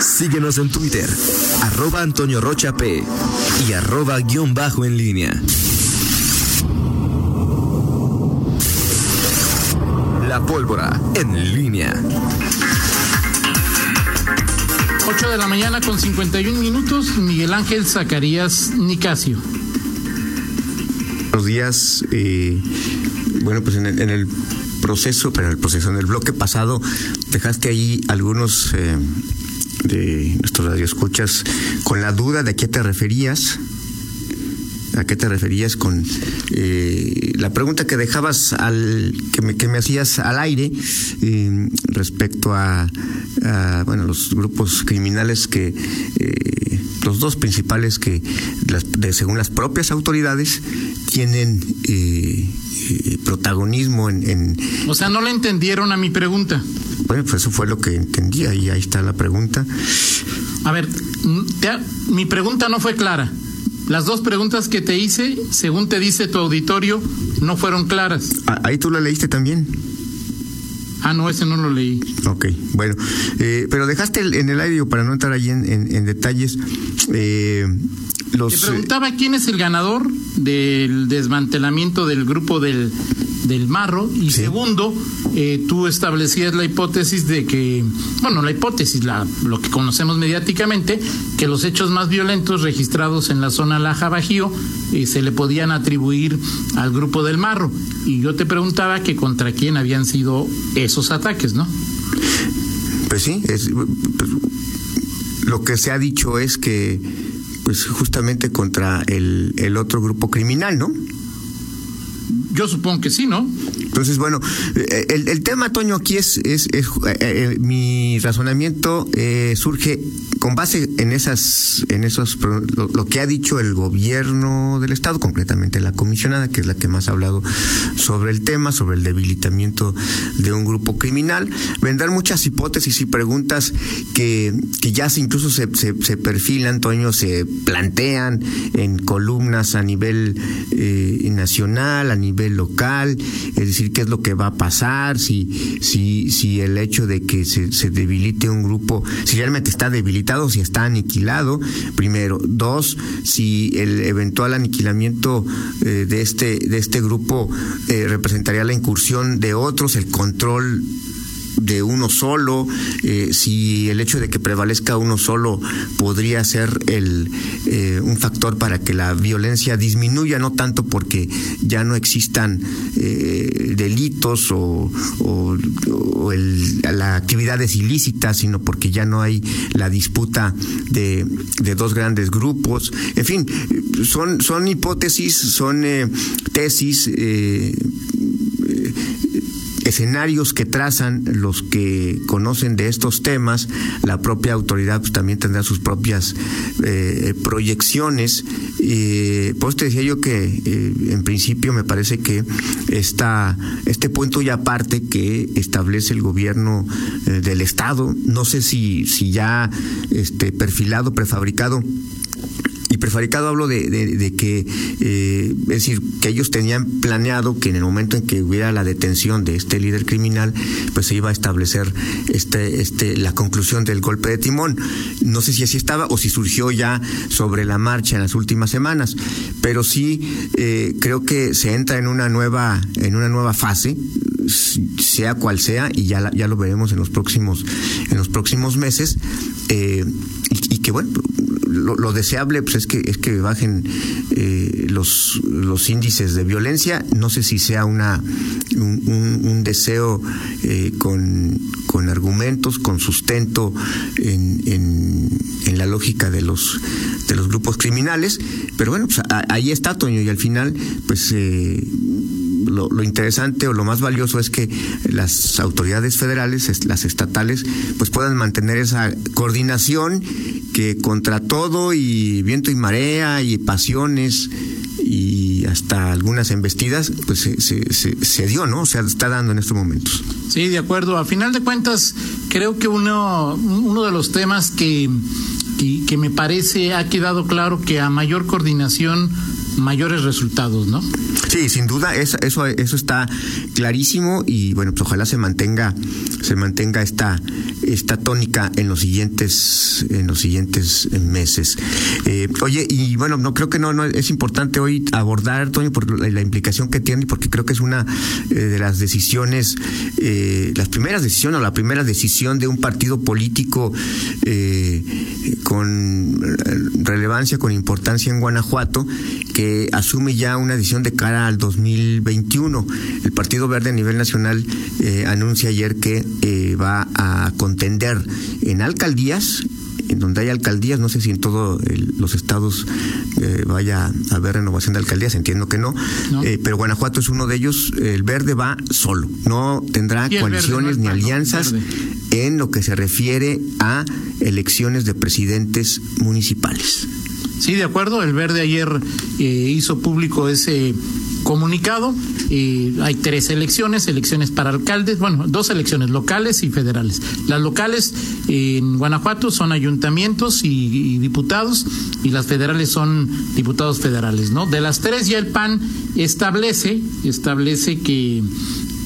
[0.00, 1.08] Síguenos en Twitter,
[1.62, 3.02] arroba Antonio Rocha P
[3.68, 5.42] y arroba guion bajo en línea.
[10.28, 11.94] La pólvora en línea.
[15.08, 19.38] 8 de la mañana con 51 minutos, Miguel Ángel Zacarías Nicasio.
[21.30, 22.04] Buenos días.
[22.12, 22.62] Eh,
[23.42, 24.28] bueno, pues en el, en el,
[24.80, 26.80] proceso, pero en el proceso, en el bloque pasado,
[27.30, 28.96] dejaste ahí algunos eh,
[29.88, 31.44] de nuestros radioescuchas
[31.84, 33.58] con la duda de a qué te referías.
[34.96, 36.04] ¿A qué te referías con
[36.50, 40.72] eh, la pregunta que dejabas al que me, que me hacías al aire
[41.22, 42.90] eh, respecto a,
[43.44, 45.72] a, bueno los grupos criminales que
[46.18, 48.20] eh, los dos principales que
[48.66, 50.60] las, de, según las propias autoridades
[51.12, 54.56] tienen eh, protagonismo en, en,
[54.88, 56.62] O sea, no le entendieron a mi pregunta.
[57.06, 59.64] Bueno, pues eso fue lo que entendía y ahí está la pregunta.
[60.64, 60.88] A ver,
[61.60, 61.70] te,
[62.10, 63.30] mi pregunta no fue clara.
[63.88, 67.00] Las dos preguntas que te hice, según te dice tu auditorio,
[67.40, 68.30] no fueron claras.
[68.46, 69.66] Ah, ahí tú la leíste también.
[71.02, 72.00] Ah, no, ese no lo leí.
[72.26, 72.94] Ok, bueno,
[73.38, 76.58] eh, pero dejaste en el aire, para no entrar allí en, en, en detalles,
[77.14, 77.66] eh,
[78.36, 78.52] los...
[78.52, 82.92] Te preguntaba quién es el ganador del desmantelamiento del grupo del,
[83.48, 84.42] del Marro y sí.
[84.42, 84.94] segundo,
[85.34, 87.84] eh, tú establecías la hipótesis de que,
[88.22, 91.00] bueno, la hipótesis, la, lo que conocemos mediáticamente,
[91.36, 94.52] que los hechos más violentos registrados en la zona Laja Bajío
[94.92, 96.38] eh, se le podían atribuir
[96.76, 97.72] al grupo del Marro.
[98.04, 100.46] Y yo te preguntaba que contra quién habían sido
[100.76, 101.66] esos ataques, ¿no?
[103.08, 104.30] Pues sí, es, pues,
[105.44, 107.00] lo que se ha dicho es que,
[107.64, 110.92] pues justamente contra el, el otro grupo criminal, ¿no?
[112.52, 113.46] Yo supongo que sí, ¿no?
[113.88, 114.40] Entonces, bueno,
[115.08, 116.86] el, el tema, Toño, aquí es, es, es
[117.20, 120.00] eh, mi razonamiento eh, surge
[120.38, 122.38] con base en esas, en esos,
[122.76, 126.88] lo, que ha dicho el gobierno del estado, concretamente la comisionada, que es la que
[126.88, 127.42] más ha hablado
[127.96, 129.94] sobre el tema, sobre el debilitamiento
[130.36, 131.50] de un grupo criminal.
[131.80, 133.72] Vendrán muchas hipótesis y preguntas
[134.14, 138.40] que, que ya se, incluso se, se, se perfilan, Toño, se plantean
[138.74, 140.40] en columnas a nivel
[140.70, 143.16] eh, nacional, a nivel local,
[143.56, 147.44] es qué es lo que va a pasar, si, si, si el hecho de que
[147.44, 151.60] se, se debilite un grupo, si realmente está debilitado, si está aniquilado,
[151.96, 152.38] primero.
[152.42, 155.44] Dos, si el eventual aniquilamiento
[155.82, 157.48] eh, de, este, de este grupo
[157.88, 160.82] eh, representaría la incursión de otros, el control
[161.60, 162.66] de uno solo,
[163.02, 165.60] eh, si el hecho de que prevalezca uno solo
[165.98, 167.30] podría ser el,
[167.66, 171.28] eh, un factor para que la violencia disminuya, no tanto porque
[171.60, 172.60] ya no existan
[172.96, 175.58] eh, delitos o, o,
[176.12, 179.42] o el, la actividades ilícitas, sino porque ya no hay
[179.72, 180.54] la disputa
[180.90, 181.26] de,
[181.62, 182.92] de dos grandes grupos.
[183.16, 183.46] En fin,
[184.04, 185.84] son, son hipótesis, son
[186.52, 187.10] tesis
[189.98, 193.68] escenarios que trazan los que conocen de estos temas,
[194.04, 196.36] la propia autoridad pues, también tendrá sus propias
[196.84, 198.44] eh, proyecciones.
[198.78, 202.44] Eh, pues te decía yo que eh, en principio me parece que
[202.90, 206.86] esta, este punto y aparte que establece el gobierno
[207.26, 209.68] eh, del Estado, no sé si, si ya
[210.12, 211.82] este, perfilado, prefabricado,
[212.98, 214.66] y prefabricado hablo de, de, que,
[215.00, 218.82] eh, es decir, que ellos tenían planeado que en el momento en que hubiera la
[218.82, 220.52] detención de este líder criminal,
[220.94, 221.92] pues se iba a establecer
[222.28, 224.76] este, este, la conclusión del golpe de timón.
[225.22, 228.70] No sé si así estaba o si surgió ya sobre la marcha en las últimas
[228.70, 229.16] semanas,
[229.60, 233.96] pero sí eh, creo que se entra en una nueva, en una nueva fase,
[234.98, 237.64] sea cual sea, y ya, la, ya lo veremos en los próximos,
[238.10, 239.18] en los próximos meses,
[239.68, 240.04] eh,
[240.70, 241.10] y que bueno,
[241.96, 243.84] lo, deseable pues es que es que bajen
[244.30, 247.04] eh, los los índices de violencia.
[247.14, 248.22] No sé si sea una
[248.76, 250.22] un, deseo
[250.62, 253.74] eh, con, con argumentos con sustento
[254.16, 256.80] en, en, la lógica de los
[257.28, 258.40] de los grupos criminales.
[258.76, 260.74] Pero bueno pues ahí está Toño y al final
[261.06, 261.82] pues eh,
[262.68, 264.68] lo, interesante o lo más valioso es que
[265.04, 267.64] las autoridades federales, las estatales,
[267.98, 270.22] pues puedan mantener esa coordinación
[270.72, 274.50] que contra todo y viento y marea y pasiones
[274.98, 278.82] y hasta algunas embestidas, pues se, se, se, se dio, ¿no?
[278.82, 280.22] O sea, está dando en estos momentos.
[280.50, 281.16] Sí, de acuerdo.
[281.16, 282.14] A final de cuentas,
[282.48, 285.08] creo que uno, uno de los temas que,
[286.06, 289.30] que me parece ha quedado claro que a mayor coordinación
[289.78, 291.02] mayores resultados, ¿no?
[291.48, 293.28] Sí, sin duda, eso, eso, eso está
[293.74, 295.94] clarísimo y bueno, pues ojalá se mantenga,
[296.42, 297.40] se mantenga esta,
[297.82, 301.76] esta tónica en los siguientes, en los siguientes meses.
[302.26, 306.20] Eh, oye, y bueno, no creo que no, no es importante hoy abordar, Toño, por
[306.20, 308.06] la, implicación que tiene, porque creo que es una
[308.50, 309.76] eh, de las decisiones,
[310.18, 313.92] eh, las primeras decisiones o la primera decisión de un partido político
[315.64, 316.40] con
[317.04, 319.06] relevancia, con importancia en Guanajuato,
[319.54, 322.86] que asume ya una decisión de cara al 2021.
[323.24, 324.64] El Partido Verde a nivel nacional
[325.26, 328.18] anuncia ayer que va a contender
[328.62, 329.64] en alcaldías
[330.08, 331.80] en donde hay alcaldías, no sé si en todos
[332.16, 332.86] los estados
[333.40, 335.94] eh, vaya a haber renovación de alcaldías, entiendo que no,
[336.42, 341.08] eh, pero Guanajuato es uno de ellos, el verde va solo, no tendrá coaliciones ni
[341.08, 341.74] alianzas
[342.30, 344.04] en lo que se refiere a
[344.40, 347.06] elecciones de presidentes municipales.
[347.58, 348.22] Sí, de acuerdo.
[348.22, 348.88] El Verde ayer
[349.38, 350.94] eh, hizo público ese
[351.42, 352.14] comunicado.
[352.50, 357.22] hay tres elecciones, elecciones para alcaldes, bueno, dos elecciones locales y federales.
[357.46, 358.12] Las locales
[358.48, 361.86] en Guanajuato son ayuntamientos y, diputados
[362.22, 364.66] y las federales son diputados federales, ¿no?
[364.66, 365.80] De las tres ya el PAN
[366.16, 368.42] establece, establece que,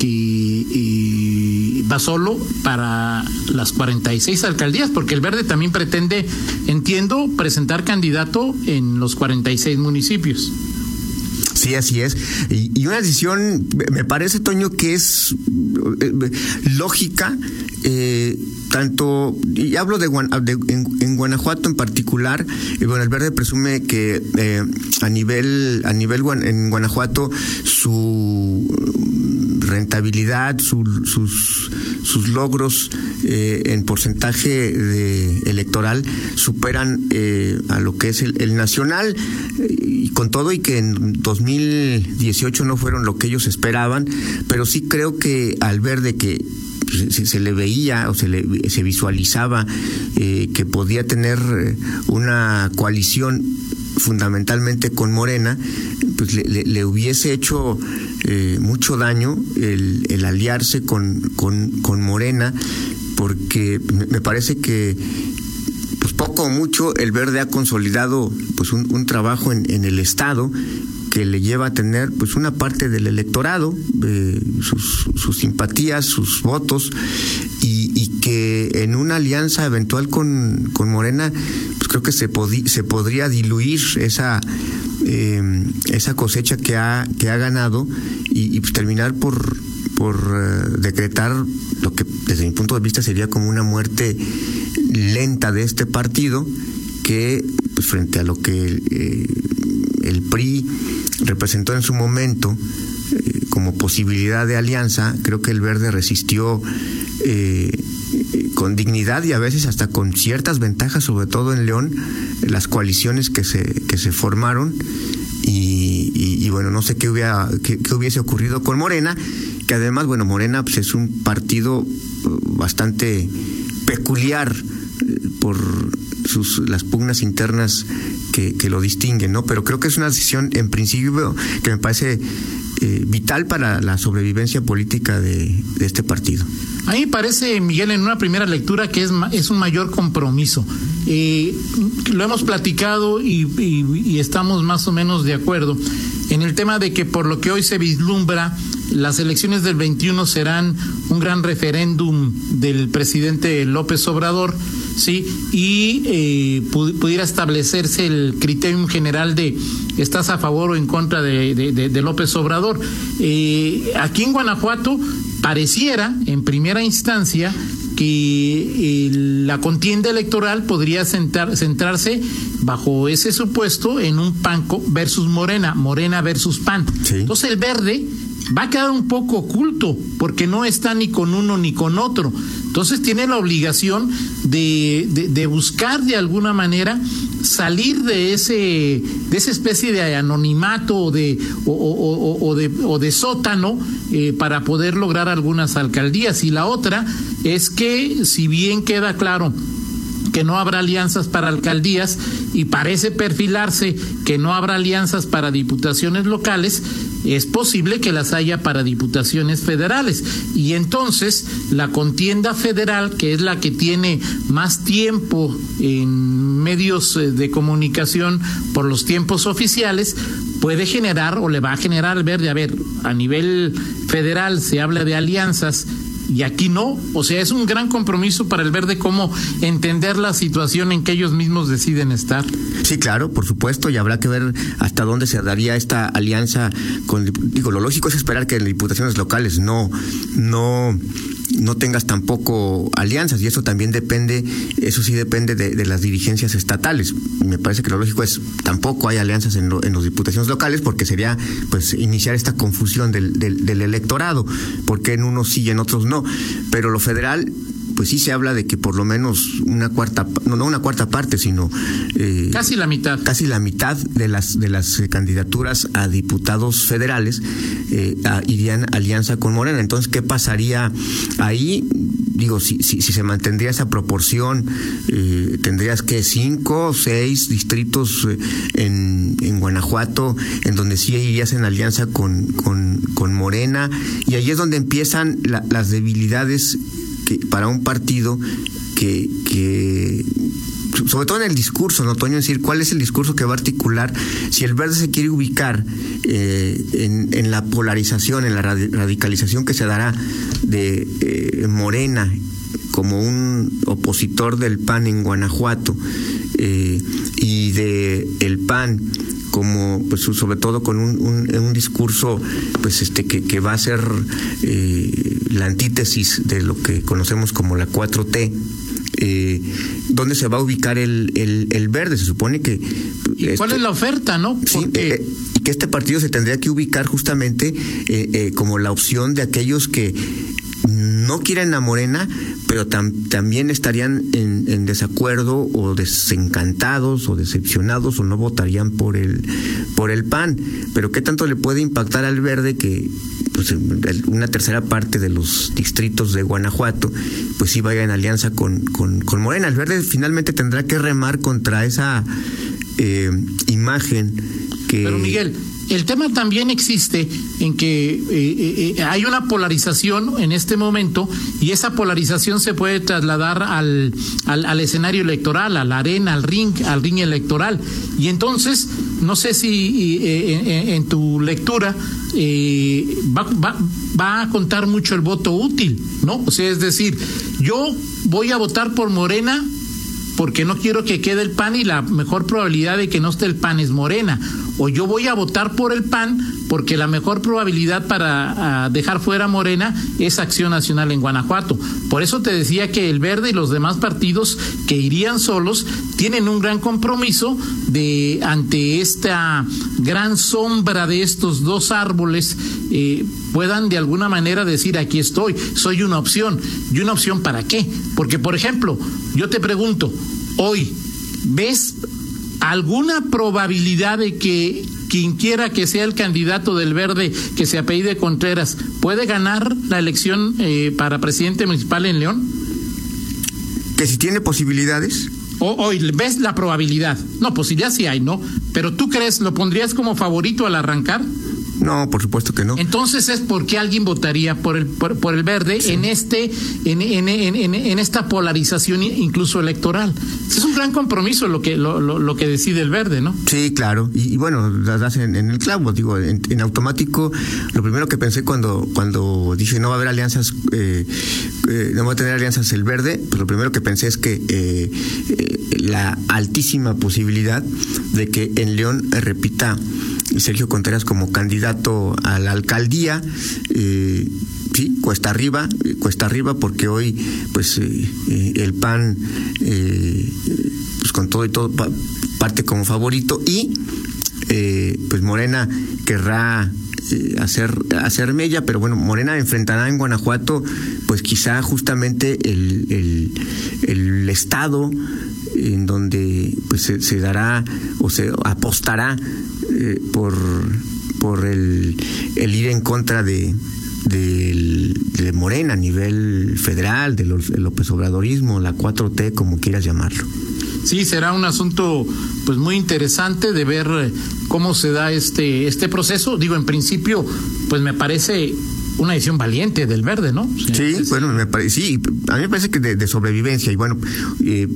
[0.01, 0.67] que
[1.99, 6.27] solo para las 46 alcaldías, porque el Verde también pretende,
[6.67, 10.53] entiendo, presentar candidato en los 46 municipios.
[11.63, 12.17] Sí, así es.
[12.51, 15.33] Y, una decisión, me parece, Toño, que es
[16.01, 16.31] eh,
[16.77, 17.37] lógica,
[17.85, 18.37] eh,
[18.71, 22.45] tanto, y hablo de, en, Guanajuato en particular,
[22.81, 24.65] y bueno, el Verde presume que eh,
[25.03, 27.31] a nivel, a nivel en Guanajuato
[27.63, 28.67] su
[29.73, 31.71] rentabilidad, sus,
[32.05, 32.91] sus logros
[33.25, 34.69] en porcentaje
[35.49, 36.05] electoral
[36.35, 37.09] superan
[37.69, 39.17] a lo que es el, nacional.
[39.59, 44.07] Y con todo y que en 2018 no fueron lo que ellos esperaban,
[44.49, 46.45] pero sí creo que al ver de que
[47.09, 49.67] se, le veía o se, le, se visualizaba
[50.17, 51.77] eh, que podía tener eh,
[52.09, 53.43] una coalición
[53.97, 55.59] fundamentalmente con Morena,
[56.17, 57.79] pues le, hubiese hecho
[58.25, 62.55] eh, mucho daño el, aliarse con, con, Morena,
[63.17, 64.97] porque me parece que
[66.01, 70.51] pues poco o mucho el verde ha consolidado pues un, trabajo en, el estado
[71.11, 73.75] que le lleva a tener pues una parte del electorado,
[74.61, 76.91] sus, sus, simpatías, sus votos,
[77.61, 81.31] y, y, que en una alianza eventual con, con Morena,
[81.77, 82.31] pues creo que se,
[82.67, 84.41] se podría diluir esa,
[85.07, 85.43] eh,
[85.91, 87.87] esa cosecha que ha, que ha ganado
[88.31, 89.57] y, pues terminar por,
[89.97, 91.33] por eh, decretar
[91.81, 94.17] lo que desde mi punto de vista sería como una muerte
[94.93, 96.47] lenta de este partido
[97.05, 97.45] que
[97.75, 99.27] pues frente a lo que eh,
[100.03, 100.67] el PRI
[101.25, 102.57] representó en su momento
[103.13, 106.61] eh, como posibilidad de alianza, creo que el verde resistió
[107.25, 107.82] eh,
[108.55, 111.95] con dignidad y a veces hasta con ciertas ventajas, sobre todo en León,
[112.43, 114.75] las coaliciones que se, que se formaron.
[115.45, 119.17] Y, bueno, no sé qué, hubiera, qué, hubiese ocurrido con Morena,
[119.67, 123.27] que además, bueno, Morena pues, es un partido uh, bastante
[123.87, 125.57] peculiar eh, por
[126.27, 127.87] sus, las pugnas internas
[128.33, 129.47] que, que, lo distinguen, ¿no?
[129.47, 132.21] Pero creo que es una decisión, en principio, que me parece
[132.85, 136.45] eh, vital para la sobrevivencia política de, este partido.
[136.87, 140.65] A mí me parece, Miguel, en una primera lectura que es, es un mayor compromiso.
[141.07, 141.57] Eh,
[142.13, 145.77] lo hemos platicado y, estamos más o menos de acuerdo
[146.31, 148.57] en el tema de que por lo que hoy se vislumbra,
[148.91, 150.77] las elecciones del 21 serán
[151.09, 154.55] un gran referéndum del presidente López Obrador
[154.97, 155.27] ¿sí?
[155.53, 159.57] Y eh, pudiera establecerse el criterio general de
[159.99, 162.81] estás a favor o en contra de, López Obrador.
[163.21, 164.99] Eh, aquí en Guanajuato
[165.43, 167.53] pareciera, en primera instancia,
[167.97, 172.23] que eh, la contienda electoral podría centrarse
[172.61, 176.87] bajo ese supuesto en un PAN versus Morena, Morena versus PAN.
[177.11, 178.07] Entonces el verde
[178.57, 182.33] va a quedar un poco oculto porque no está ni con uno ni con otro.
[182.67, 184.11] Entonces tiene la obligación
[184.45, 186.99] de, de, buscar de alguna manera
[187.43, 193.79] salir de ese de esa especie de anonimato o de o, de, o de sótano
[194.11, 196.45] eh, para poder lograr algunas alcaldías.
[196.45, 197.07] Y la otra
[197.45, 199.53] es que si bien queda claro
[200.33, 202.19] que no habrá alianzas para alcaldías
[202.55, 206.83] y parece perfilarse que no habrá alianzas para diputaciones locales,
[207.25, 210.25] es posible que las haya para diputaciones federales.
[210.55, 217.31] Y entonces la contienda federal, que es la que tiene más tiempo en medios eh,
[217.31, 218.41] de comunicación
[218.75, 220.17] por los tiempos oficiales,
[220.61, 223.75] puede generar o le va a generar verde, a ver, a nivel
[224.09, 225.87] federal se habla de alianzas
[226.35, 226.99] y aquí no.
[227.15, 231.13] O sea, es un gran compromiso para el verde cómo entender la situación en que
[231.13, 232.45] ellos mismos deciden estar.
[232.83, 236.71] Sí, claro, por supuesto, y habrá que ver hasta dónde se daría esta alianza
[237.07, 239.91] con digo, lo lógico es esperar que en diputaciones locales no
[240.35, 240.99] no
[241.59, 244.45] no tengas tampoco alianzas y eso también depende,
[244.79, 247.15] eso sí depende de, las dirigencias estatales.
[247.45, 251.05] Me parece que lo lógico es tampoco hay alianzas en, en las diputaciones locales porque
[251.05, 251.37] sería
[251.71, 254.47] pues iniciar esta confusión del, del, del electorado,
[254.87, 256.25] porque en unos sí y en otros no.
[256.71, 257.53] Pero lo federal
[257.97, 261.09] pues sí se habla de que por lo menos una cuarta, no, no una cuarta
[261.09, 261.71] parte, sino
[262.17, 266.87] eh, casi la mitad, casi la mitad de las de las eh, candidaturas a diputados
[266.87, 267.43] federales
[267.91, 269.81] eh, irían alianza con Morena.
[269.81, 270.93] Entonces, ¿qué pasaría
[271.39, 271.85] ahí?
[272.35, 274.67] Digo, si, si, si se mantendría esa proporción,
[275.09, 278.27] eh, tendrías que cinco o seis distritos
[278.75, 280.35] en, en Guanajuato,
[280.65, 283.91] en donde sí irías en alianza con, con, con Morena,
[284.27, 286.79] y ahí es donde empiezan las debilidades
[287.51, 288.39] para un partido
[288.97, 290.25] que, que
[291.07, 292.39] sobre todo en el discurso, ¿no, Toño?
[292.39, 294.13] Es decir, ¿cuál es el discurso que va a articular?
[294.51, 295.85] Si el verde se quiere ubicar
[296.25, 296.81] eh,
[297.33, 300.15] en, la polarización, en la radicalización que se dará
[300.63, 302.33] de eh, Morena
[302.91, 305.97] como un opositor del PAN en Guanajuato
[306.59, 307.01] eh,
[307.37, 309.01] y de el PAN
[309.51, 312.41] como pues sobre todo con un, discurso
[312.83, 314.01] pues este que, que va a ser
[315.53, 318.53] la antítesis de lo que conocemos como la 4T
[319.19, 319.61] eh,
[320.09, 322.81] dónde se va a ubicar el, el, el verde se supone que
[323.37, 326.59] ¿Y cuál este es la oferta no sí, eh, y que este partido se tendría
[326.59, 327.69] que ubicar justamente
[328.09, 330.15] eh, eh, como la opción de aquellos que
[330.89, 332.29] no quieren a Morena,
[332.67, 339.17] pero tam, también estarían en, en, desacuerdo o desencantados o decepcionados o no votarían por
[339.17, 339.47] el
[339.95, 340.59] por el PAN.
[340.95, 343.09] Pero qué tanto le puede impactar al verde que
[343.69, 347.11] pues, una tercera parte de los distritos de Guanajuato
[347.59, 349.69] pues sí vaya en alianza con, con, Morena.
[349.69, 352.25] El verde finalmente tendrá que remar contra esa
[352.99, 353.31] eh,
[353.69, 354.35] imagen
[354.89, 355.05] que...
[355.05, 355.57] Pero Miguel,
[355.91, 357.29] el tema también existe
[357.61, 361.29] en que eh, eh, hay una polarización en este momento
[361.61, 364.15] y esa polarización se puede trasladar al,
[364.47, 367.81] al, al, escenario electoral, a la arena, al ring, al ring electoral.
[368.19, 368.89] Y entonces,
[369.23, 373.77] no sé si en, en, tu lectura va, va,
[374.21, 376.43] va a contar mucho el voto útil, ¿no?
[376.45, 377.19] O sea, es decir,
[377.61, 379.65] yo voy a votar por Morena
[380.37, 383.47] porque no quiero que quede el PAN y la mejor probabilidad de que no esté
[383.47, 384.41] el PAN es Morena
[384.79, 386.39] o yo voy a votar por el PAN
[386.69, 391.79] porque la mejor probabilidad para uh, dejar fuera Morena es Acción Nacional en Guanajuato.
[392.09, 395.87] Por eso te decía que el Verde y los demás partidos que irían solos
[396.17, 399.67] tienen un gran compromiso de ante esta
[399.99, 402.57] gran sombra de estos dos árboles
[402.91, 406.59] eh, puedan de alguna manera decir aquí estoy, soy una opción.
[406.93, 407.87] ¿Y una opción para qué?
[408.17, 408.99] Porque, por ejemplo,
[409.35, 410.13] yo te pregunto,
[410.57, 410.93] hoy,
[411.45, 411.95] ¿ves
[412.63, 418.17] alguna probabilidad de que quien quiera que sea el candidato del verde que se apellide
[418.17, 422.49] Contreras puede ganar la elección eh, para presidente municipal en León?
[423.99, 425.29] Que si tiene posibilidades.
[425.59, 427.19] O, o, ves la probabilidad.
[427.41, 428.41] No, posibilidad sí hay, ¿no?
[428.73, 431.21] Pero tú crees, ¿lo pondrías como favorito al arrancar?
[431.83, 432.77] No, por supuesto que no.
[432.79, 435.93] Entonces es porque alguien votaría por el por, por el verde sí.
[435.93, 436.51] en este
[436.85, 440.15] en, en, en, en, esta polarización incluso electoral.
[440.49, 443.35] Es un gran compromiso lo que lo, lo, lo que decide el verde, ¿no?
[443.47, 444.11] Sí, claro.
[444.15, 447.33] Y, y bueno, das en, el clavo, digo, en, automático.
[447.75, 451.07] Lo primero que pensé cuando cuando dije no va a haber alianzas, eh,
[451.69, 454.41] eh, no va a tener alianzas el verde, pues lo primero que pensé es que
[454.49, 454.91] eh,
[455.79, 459.77] la altísima posibilidad de que en León repita
[460.39, 463.23] Sergio Contreras como candidato a la alcaldía.
[463.75, 464.29] Eh,
[464.75, 465.69] sí, cuesta arriba,
[466.01, 467.17] cuesta arriba porque hoy
[467.53, 469.17] pues eh, el PAN
[469.61, 470.33] eh,
[471.01, 471.89] pues con todo y todo pa
[472.39, 473.73] parte como favorito y
[474.49, 475.69] eh, pues Morena
[476.05, 476.71] querrá
[477.11, 477.73] eh, hacer
[478.03, 480.63] hacer mella, pero bueno, Morena enfrentará en Guanajuato
[481.07, 483.33] pues quizá justamente el,
[483.87, 484.91] el estado
[485.57, 487.65] en donde pues se, se dará
[487.99, 489.17] o se apostará
[489.71, 490.35] eh, por,
[491.21, 491.97] por el,
[492.37, 493.55] el, ir en contra de,
[494.07, 500.25] de, de, Morena a nivel federal, del de López Obradorismo, la 4T, como quieras llamarlo.
[500.85, 502.07] sí, será un asunto
[502.45, 504.13] pues muy interesante de ver
[504.49, 506.37] cómo se da este, este proceso.
[506.37, 507.25] Digo, en principio,
[507.69, 508.53] pues me parece
[508.99, 510.49] una decisión valiente del verde, ¿no?
[510.73, 513.99] Sí, bueno, me parece, sí, a mí me parece que de, sobrevivencia y bueno,
[514.45, 514.69] eh,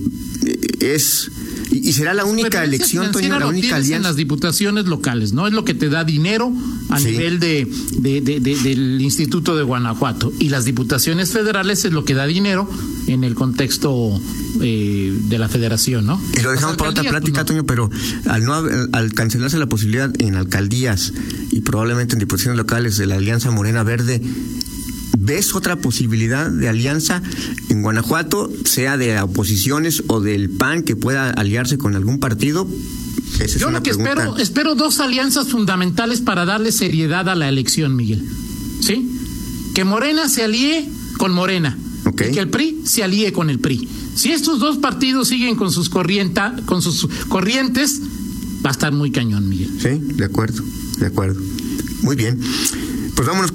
[0.95, 1.31] es
[1.71, 3.97] y, será la única elección, Toño, la única alianza.
[3.97, 5.47] en las diputaciones locales, ¿no?
[5.47, 6.52] Es lo que te da dinero
[6.88, 7.66] a nivel de,
[7.99, 10.33] del Instituto de Guanajuato.
[10.38, 12.69] Y las diputaciones federales es lo que da dinero
[13.07, 14.21] en el contexto
[14.61, 16.21] eh, de la federación, ¿no?
[16.38, 17.90] Y lo dejamos para otra pues, plática, Toño, pero
[18.26, 18.62] al, no,
[18.93, 21.12] al cancelarse la posibilidad en alcaldías
[21.50, 24.21] y probablemente en diputaciones locales de la Alianza Morena Verde,
[25.19, 27.23] ¿Ves otra posibilidad de alianza
[27.69, 32.69] en Guanajuato, sea de oposiciones o del PAN que pueda aliarse con algún partido?
[33.59, 38.27] Yo lo que espero, espero dos alianzas fundamentales para darle seriedad a la elección, Miguel.
[38.81, 39.11] ¿Sí?
[39.75, 41.77] Que Morena se alíe con Morena.
[42.07, 43.89] Y que el PRI se alíe con el PRI.
[44.15, 48.01] Si estos dos partidos siguen con sus, corrienta, con sus corrientes,
[48.65, 49.71] va a estar muy cañón, Miguel.
[49.81, 50.63] Sí, de acuerdo,
[50.99, 51.41] de acuerdo.
[52.03, 52.41] Muy bien.
[53.15, 53.53] Pues vámonos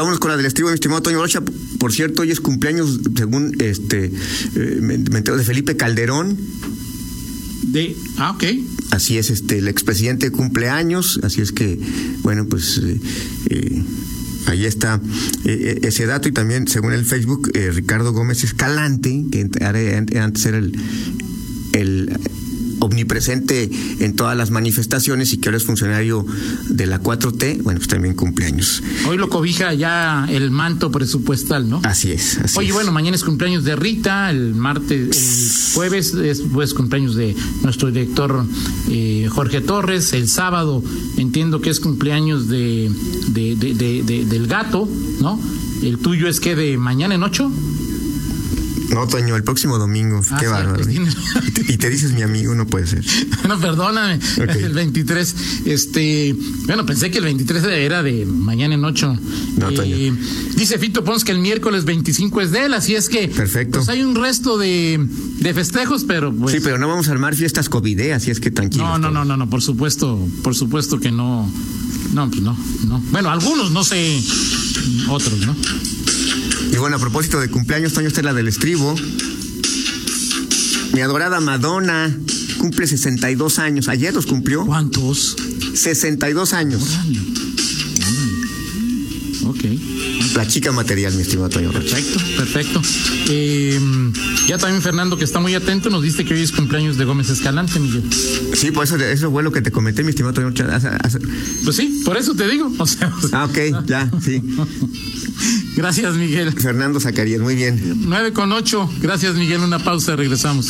[0.00, 1.42] Vámonos con la del estribo, mi estimado Toño Rocha.
[1.78, 6.38] Por cierto, hoy es cumpleaños, según este, eh, me, entero, de Felipe Calderón.
[7.64, 8.44] De, ah, ok.
[8.92, 11.78] Así es, este, el expresidente cumpleaños, así es que,
[12.22, 12.98] bueno, pues eh,
[13.50, 13.82] eh,
[14.46, 15.02] ahí está
[15.44, 19.50] ese dato y también, según el Facebook, Ricardo Gómez Escalante, que
[20.18, 20.72] antes era el,
[21.74, 22.18] el
[22.80, 23.70] omnipresente
[24.00, 26.26] en todas las manifestaciones y que ahora es funcionario
[26.68, 28.82] de la 4T, bueno, pues también cumpleaños.
[29.08, 31.80] Hoy lo cobija ya el manto presupuestal, ¿no?
[31.84, 32.38] Así es.
[32.38, 37.14] Así Oye, bueno, mañana es cumpleaños de Rita, el martes, el jueves es pues, cumpleaños
[37.14, 38.44] de nuestro director
[38.90, 40.82] eh, Jorge Torres, el sábado
[41.16, 42.90] entiendo que es cumpleaños de,
[43.28, 44.88] de, de, del gato,
[45.20, 45.40] ¿no?
[45.82, 47.50] El tuyo es que de mañana en ocho.
[48.90, 50.20] No, Toño, el próximo domingo.
[50.30, 50.84] Ah, Qué bárbaro.
[50.90, 53.04] y, te, dices mi amigo, no puede ser.
[53.48, 54.20] No, perdóname.
[54.36, 55.34] El 23.
[55.64, 56.36] Este.
[56.66, 59.18] Bueno, pensé que el 23 era de mañana en 8.
[59.56, 60.12] No, eh,
[60.56, 63.28] Dice Fito Pons que el miércoles 25 es de él, así es que.
[63.28, 63.78] Perfecto.
[63.78, 65.04] Pues hay un resto de,
[65.38, 66.32] de festejos, pero.
[66.32, 68.12] Pues, sí, pero no vamos a armar fiestas COVID, ¿eh?
[68.12, 68.84] así es que tranquilo.
[68.84, 71.50] No, no, no, no, no, por supuesto, por supuesto que no.
[72.12, 72.56] No, pues no,
[72.86, 73.02] no.
[73.10, 74.20] Bueno, algunos, no sé,
[75.08, 75.54] otros, ¿no?
[76.72, 78.94] Y bueno, a propósito de cumpleaños, Toño, esta es la del estribo.
[80.92, 82.16] Mi adorada Madonna
[82.58, 83.88] cumple 62 años.
[83.88, 84.66] Ayer los cumplió.
[84.66, 85.36] ¿Cuántos?
[85.74, 86.82] 62 años.
[89.44, 89.64] Ok.
[90.34, 92.82] La chica material, mi estimado Toño Perfecto, perfecto.
[93.28, 93.80] Eh,
[94.46, 97.30] ya también Fernando, que está muy atento, nos dice que hoy es cumpleaños de Gómez
[97.30, 98.04] Escalante, Miguel.
[98.54, 100.52] Sí, por eso, eso fue lo que te comenté, mi estimado Toño
[101.64, 102.72] Pues sí, por eso te digo.
[103.32, 104.40] ah, ok, ya, sí.
[105.76, 106.52] Gracias, Miguel.
[106.52, 108.02] Fernando Zacarías, muy bien.
[108.06, 108.90] 9 con 8.
[109.00, 109.60] Gracias, Miguel.
[109.60, 110.68] Una pausa, regresamos.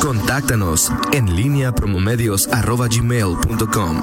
[0.00, 4.02] Contáctanos en línea promomedios.com.